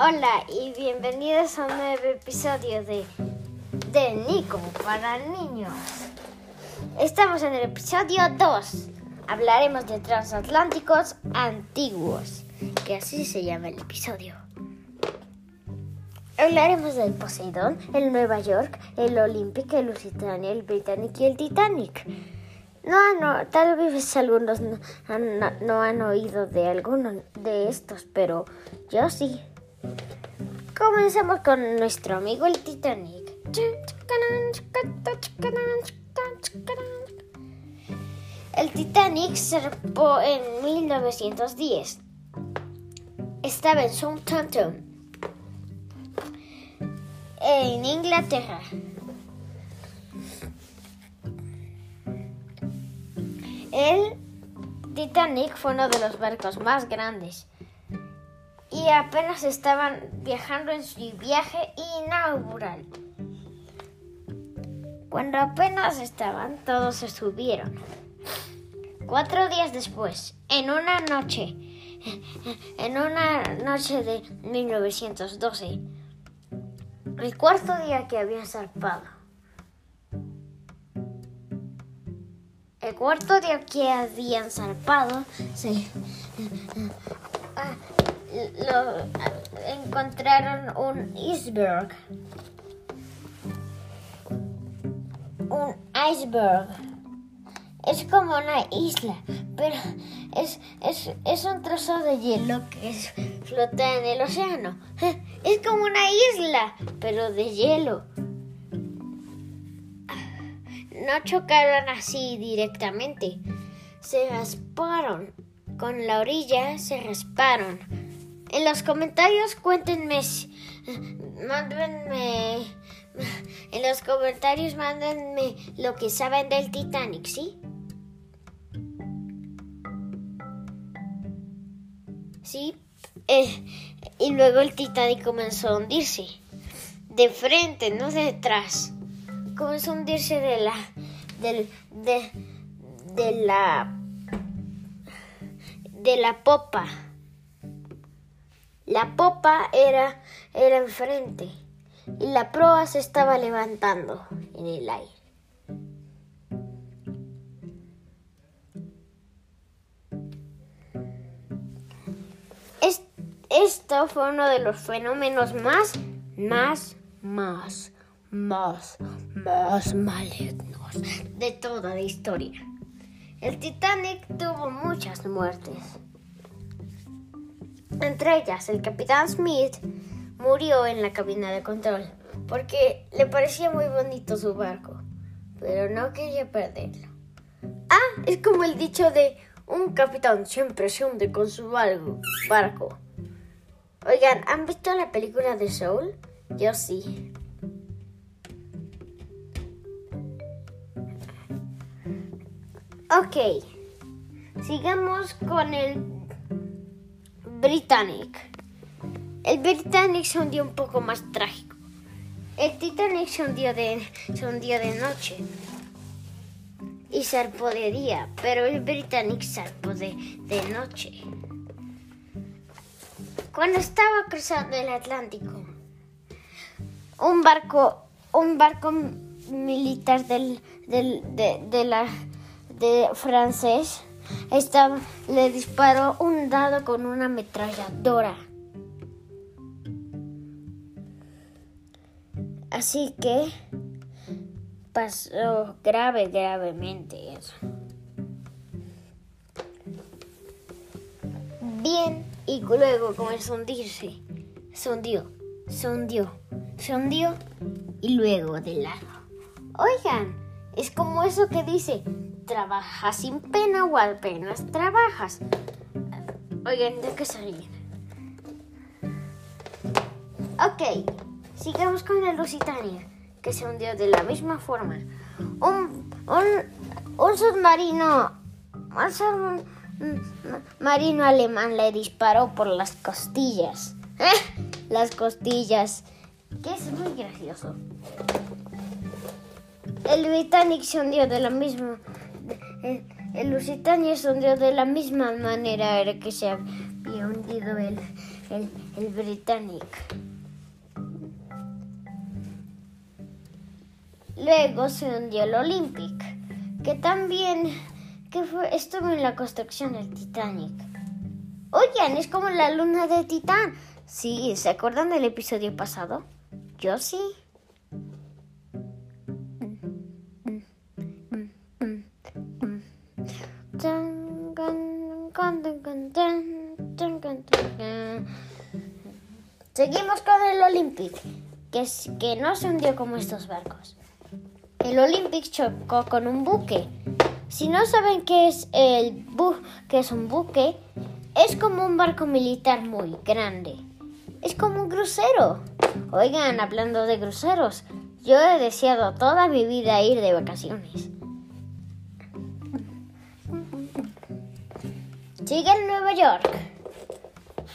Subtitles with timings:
[0.00, 3.04] Hola y bienvenidos a un nuevo episodio de,
[3.90, 5.72] de Nico para niños.
[7.00, 8.90] Estamos en el episodio 2.
[9.26, 12.44] Hablaremos de transatlánticos antiguos,
[12.86, 14.36] que así se llama el episodio.
[16.38, 22.06] Hablaremos del Poseidón, el Nueva York, el Olympic, el Lusitania, el Britannic y el Titanic.
[22.84, 24.78] No, no, tal vez algunos no
[25.60, 28.44] no han oído de alguno de estos, pero
[28.90, 29.42] yo sí.
[30.76, 33.32] Comencemos con nuestro amigo el Titanic.
[38.56, 42.00] El Titanic zarpó en 1910.
[43.42, 44.84] Estaba en Southampton,
[47.40, 48.60] en Inglaterra.
[53.72, 54.16] El
[54.94, 57.46] Titanic fue uno de los barcos más grandes
[58.70, 61.72] y apenas estaban viajando en su viaje
[62.04, 62.84] inaugural.
[65.08, 67.74] Cuando apenas estaban, todos se subieron.
[69.06, 71.56] Cuatro días después, en una noche,
[72.78, 75.80] en una noche de 1912,
[77.18, 79.04] el cuarto día que habían zarpado,
[82.80, 85.24] el cuarto día que habían zarpado,
[88.32, 88.98] lo,
[89.66, 91.88] encontraron un iceberg.
[95.48, 95.74] Un
[96.10, 96.68] iceberg.
[97.86, 99.16] Es como una isla,
[99.56, 99.74] pero
[100.36, 104.78] es, es, es un trozo de hielo que es, flota en el océano.
[105.44, 108.04] Es como una isla, pero de hielo.
[110.90, 113.38] No chocaron así directamente.
[114.00, 115.32] Se rasparon.
[115.78, 117.97] Con la orilla se rasparon
[118.50, 120.20] en los comentarios cuéntenme,
[121.46, 122.66] mándenme,
[123.72, 127.58] en los comentarios mándenme lo que saben del Titanic, ¿sí?
[132.42, 132.74] Sí,
[133.26, 133.62] eh,
[134.18, 136.26] y luego el Titanic comenzó a hundirse,
[137.10, 138.92] de frente, no detrás.
[139.54, 140.74] Comenzó a hundirse de la,
[141.42, 142.30] del, de,
[143.14, 143.94] de la,
[145.92, 146.86] de la popa.
[148.88, 150.22] La popa era,
[150.54, 151.46] era enfrente
[152.18, 155.18] y la proa se estaba levantando en el aire.
[163.50, 165.92] esto fue uno de los fenómenos más,
[166.36, 167.92] más, más,
[168.30, 168.96] más,
[169.34, 171.02] más malignos
[171.36, 172.62] de toda la historia.
[173.42, 175.98] El Titanic tuvo muchas muertes.
[178.00, 179.76] Entre ellas, el capitán Smith
[180.38, 182.04] murió en la cabina de control
[182.46, 185.02] porque le parecía muy bonito su barco,
[185.60, 187.08] pero no quería perderlo.
[187.90, 192.98] Ah, es como el dicho de un capitán siempre se hunde con su barco.
[194.06, 196.14] Oigan, ¿han visto la película de Soul?
[196.50, 197.32] Yo sí.
[203.10, 203.36] Ok,
[204.62, 206.17] sigamos con el
[207.60, 208.38] Britannic.
[209.42, 211.74] El Britannic se hundió un poco más trágico.
[212.56, 215.36] El Titanic se hundió de, de noche
[217.10, 221.20] y zarpó de día, pero el Britannic zarpó de, de noche.
[223.52, 225.64] Cuando estaba cruzando el Atlántico,
[227.20, 232.06] un barco, un barco militar del, del, de, de la,
[232.78, 234.04] de francés
[234.50, 238.36] estaba, le disparó un dado con una ametralladora.
[242.70, 243.46] Así que
[244.92, 247.54] pasó grave, gravemente eso.
[251.82, 254.14] Bien, y luego comenzó a hundirse.
[254.72, 255.30] Se hundió,
[255.68, 256.32] se hundió,
[256.76, 257.34] se hundió
[258.00, 259.06] y luego de lado.
[259.78, 260.34] Oigan,
[260.76, 262.02] es como eso que dice,
[262.48, 265.38] trabajas sin pena o apenas trabajas.
[266.66, 267.68] Oigan, ¿de qué salir?
[270.58, 271.06] Ok,
[271.54, 273.06] sigamos con el Lusitania,
[273.42, 274.98] que se hundió de la misma forma.
[275.60, 278.32] Un, un, submarino,
[278.72, 279.12] un
[280.00, 283.94] submarino alemán le disparó por las costillas.
[284.18, 284.64] ¿Eh?
[284.88, 286.02] Las costillas,
[286.62, 287.76] que es muy gracioso.
[290.04, 291.98] El Britannic se hundió de la misma
[292.82, 297.98] el, Lusitania se hundió de la misma manera que se había hundido el,
[298.50, 299.86] el, el Britannic.
[304.36, 306.24] Luego se hundió el Olympic,
[306.84, 307.72] que también
[308.30, 310.72] que estuvo en la construcción del Titanic.
[311.70, 313.74] Oigan, es como la luna de Titán.
[314.06, 316.24] Sí, ¿se acuerdan del episodio pasado?
[316.78, 317.18] Yo sí.
[329.78, 331.12] Seguimos con el Olympic,
[331.70, 333.96] que, es, que no se hundió como estos barcos.
[334.80, 336.88] El Olympic chocó con un buque.
[337.48, 339.54] Si no saben qué es el bu
[339.90, 340.76] es un buque,
[341.36, 343.76] es como un barco militar muy grande.
[344.42, 345.60] Es como un crucero.
[346.10, 347.84] Oigan, hablando de cruceros,
[348.24, 351.08] yo he deseado toda mi vida ir de vacaciones.
[355.46, 356.77] Sigue en Nueva York.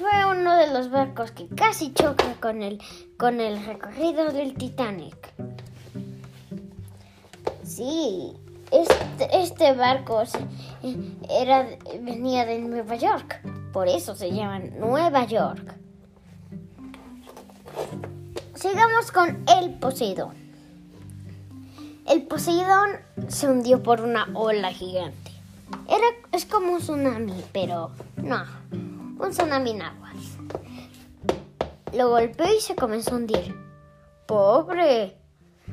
[0.00, 2.80] Fue uno de los barcos que casi choca con el,
[3.18, 5.34] con el recorrido del Titanic.
[7.62, 8.32] Sí,
[8.70, 10.22] este, este barco
[11.28, 11.68] era,
[12.00, 13.42] venía de Nueva York,
[13.74, 15.74] por eso se llama Nueva York.
[18.54, 20.34] Sigamos con el Poseidón.
[22.08, 22.92] El Poseidón
[23.28, 25.30] se hundió por una ola gigante.
[25.86, 28.44] Era, es como un tsunami, pero no,
[29.20, 30.12] un tsunami en agua.
[31.92, 33.54] Lo golpeó y se comenzó a hundir.
[34.26, 35.16] ¡Pobre!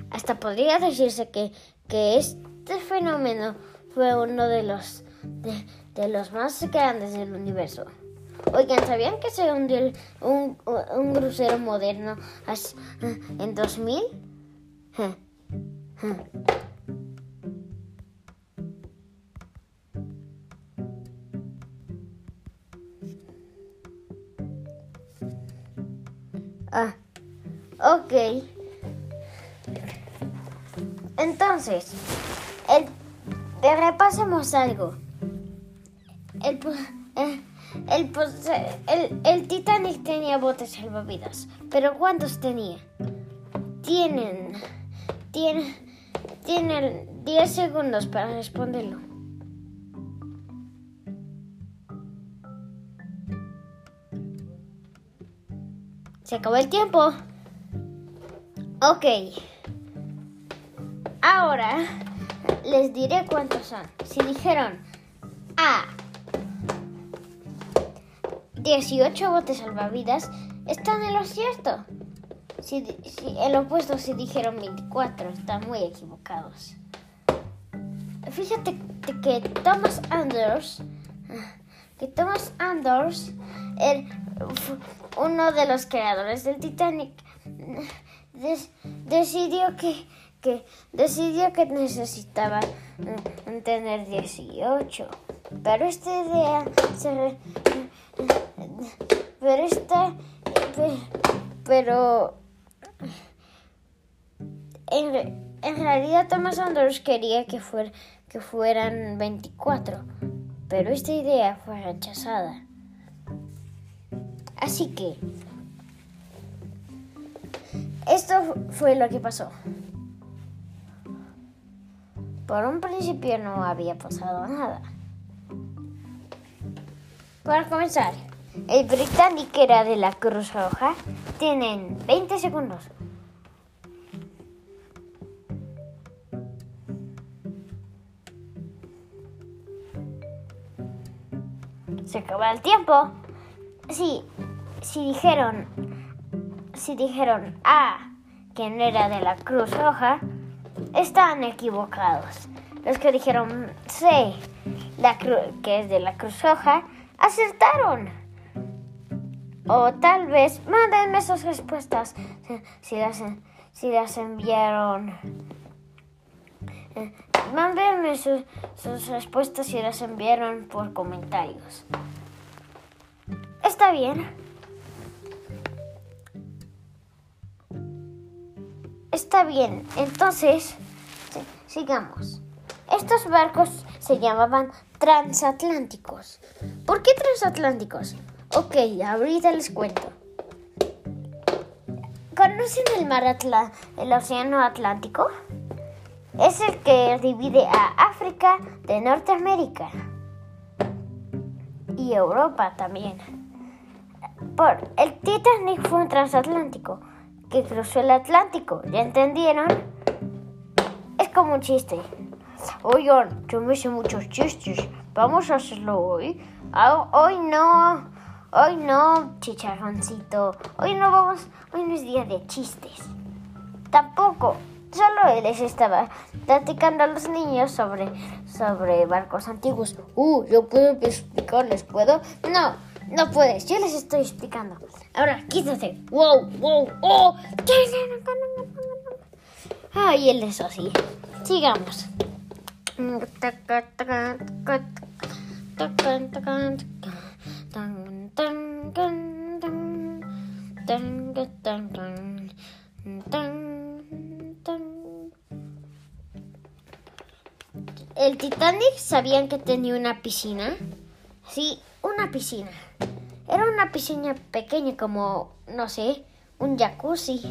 [0.10, 1.52] Hasta podría decirse que,
[1.88, 3.56] que este fenómeno
[3.94, 7.86] fue uno de los, de, los más grandes del universo.
[8.54, 9.92] Oigan, ¿sabían que se hundió
[10.22, 12.18] un, un, crucero moderno
[13.40, 14.04] en 2000?
[26.72, 26.94] Ah,
[27.80, 28.44] ok.
[31.18, 31.94] Entonces,
[32.70, 32.86] el,
[33.62, 34.96] repasemos algo.
[36.44, 36.60] El,
[37.16, 37.42] eh,
[37.90, 38.12] el,
[38.88, 42.78] el, el, Titanic tenía botes salvavidas, pero ¿cuántos tenía?
[43.82, 44.54] Tienen,
[45.32, 45.76] tienen,
[46.46, 49.07] tienen 10 segundos para responderlo.
[56.28, 57.14] Se acabó el tiempo.
[58.82, 59.06] Ok.
[61.22, 61.78] Ahora
[62.66, 63.84] les diré cuántos son.
[64.04, 64.78] Si dijeron
[65.56, 65.86] A,
[68.56, 70.30] 18 botes salvavidas,
[70.66, 71.86] están en lo cierto.
[72.60, 72.86] Si,
[73.40, 76.76] el opuesto, si dijeron 24, están muy equivocados.
[78.30, 78.78] Fíjate
[79.24, 80.84] que Thomas Anders,
[81.98, 83.32] que Thomas Anders,
[85.18, 87.12] uno de los creadores del Titanic,
[89.06, 90.06] decidió que
[90.42, 92.60] que decidió que necesitaba
[92.98, 95.08] mm, tener 18.
[95.64, 96.66] Pero esta idea
[96.98, 97.38] se...
[99.40, 100.14] Pero esta...
[101.64, 102.38] Pero...
[104.90, 107.62] En, realidad Thomas Anders quería que,
[108.30, 110.04] que fueran 24.
[110.70, 112.67] Pero esta idea fue rechazada.
[114.60, 115.18] Así que...
[118.10, 119.52] Esto fue lo que pasó.
[122.48, 124.82] Por un principio no había pasado nada.
[127.44, 128.14] Para comenzar,
[128.70, 130.96] el británico era de la Cruz Roja.
[131.38, 132.84] Tienen 20 segundos.
[142.06, 143.12] Se acaba el tiempo.
[143.90, 144.24] Sí,
[144.82, 145.68] si dijeron,
[146.74, 148.12] si dijeron A,
[148.56, 150.20] que no era de la Cruz Roja,
[150.96, 152.48] están equivocados.
[152.86, 154.34] Los que dijeron C,
[154.98, 156.84] la que es de la Cruz Roja,
[157.18, 158.10] acertaron.
[159.68, 162.16] O tal vez mándenme sus respuestas
[162.82, 163.22] si las,
[163.74, 165.14] si las enviaron.
[167.54, 168.44] Mándenme sus,
[168.76, 171.86] sus respuestas si las enviaron por comentarios.
[173.64, 174.47] Está bien.
[179.18, 180.76] Está bien, entonces
[181.66, 182.40] sigamos.
[182.96, 186.40] Estos barcos se llamaban transatlánticos.
[186.86, 188.16] ¿Por qué transatlánticos?
[188.56, 190.12] Ok, ahorita les cuento.
[192.36, 193.24] ¿Conocen el mar
[193.98, 195.30] el océano Atlántico?
[196.40, 199.90] Es el que divide a África de Norteamérica
[201.98, 203.18] y Europa también.
[204.56, 207.00] Por, el Titanic fue un transatlántico
[207.50, 208.82] que cruzó el Atlántico.
[208.92, 209.68] ¿Ya entendieron?
[211.20, 212.00] Es como un chiste.
[212.84, 214.88] Oigan, yo me sé muchos chistes.
[215.14, 216.42] Vamos a hacerlo hoy.
[216.74, 218.10] Ah, hoy no.
[218.52, 220.56] Hoy no, chicharroncito.
[220.78, 221.48] Hoy no vamos.
[221.74, 222.98] Hoy no es día de chistes.
[223.90, 224.56] Tampoco.
[224.92, 226.10] Solo les estaba
[226.46, 228.10] platicando a los niños sobre,
[228.48, 229.96] sobre barcos antiguos.
[230.16, 232.22] Uh, yo puedo explicarles, ¿puedo?
[232.50, 232.74] No,
[233.10, 233.66] no puedes.
[233.66, 234.78] Yo les estoy explicando.
[235.14, 235.98] Ahora, quítate.
[236.10, 237.36] Wow, wow, oh.
[239.94, 240.92] Ay, él es así.
[241.44, 242.06] Sigamos.
[258.16, 260.76] El Titanic sabían que tenía una piscina.
[261.50, 262.72] Sí, una piscina.
[263.78, 266.24] Una piscina pequeña como, no sé,
[266.58, 267.44] un jacuzzi.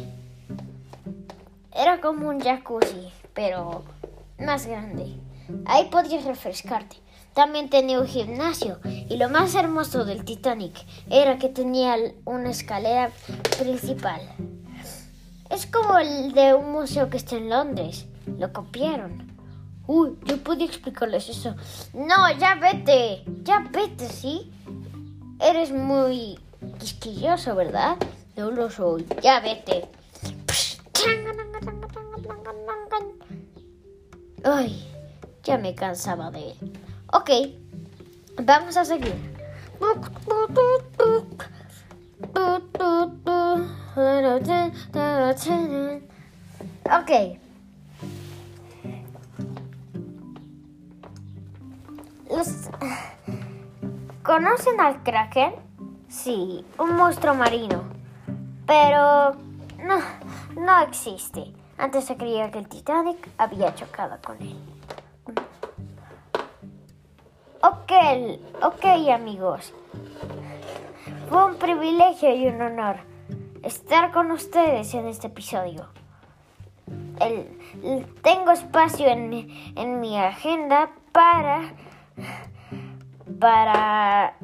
[1.73, 3.85] Era como un jacuzzi, pero
[4.37, 5.13] más grande.
[5.65, 6.97] Ahí podías refrescarte.
[7.33, 10.75] También tenía un gimnasio y lo más hermoso del Titanic
[11.09, 13.09] era que tenía una escalera
[13.57, 14.19] principal.
[15.49, 18.05] Es como el de un museo que está en Londres.
[18.37, 19.31] Lo copiaron.
[19.87, 21.55] Uy, yo pude explicarles eso.
[21.93, 23.23] No, ya vete.
[23.43, 24.51] Ya vete, ¿sí?
[25.39, 26.39] Eres muy
[26.79, 27.97] quisquilloso, ¿verdad?
[28.35, 29.05] No lo soy.
[29.21, 29.87] Ya vete.
[34.43, 34.87] Ay,
[35.43, 36.73] ya me cansaba de él.
[37.13, 37.29] Ok,
[38.43, 39.15] vamos a seguir.
[46.85, 47.37] Ok.
[54.27, 55.53] ¿Conocen al Kraken?
[56.09, 57.83] Sí, un monstruo marino.
[58.65, 59.37] Pero
[59.77, 59.99] no,
[60.61, 61.53] no existe.
[61.77, 64.59] Antes se creía que el Titanic había chocado con él.
[67.61, 67.93] Ok,
[68.63, 69.73] ok amigos.
[71.29, 72.97] Fue un privilegio y un honor
[73.63, 75.87] estar con ustedes en este episodio.
[78.23, 81.73] tengo espacio en, en mi agenda para,
[83.39, 84.37] para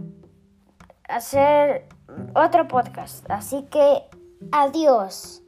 [1.07, 1.87] hacer
[2.35, 3.29] otro podcast.
[3.29, 4.03] Así que
[4.51, 5.43] adiós.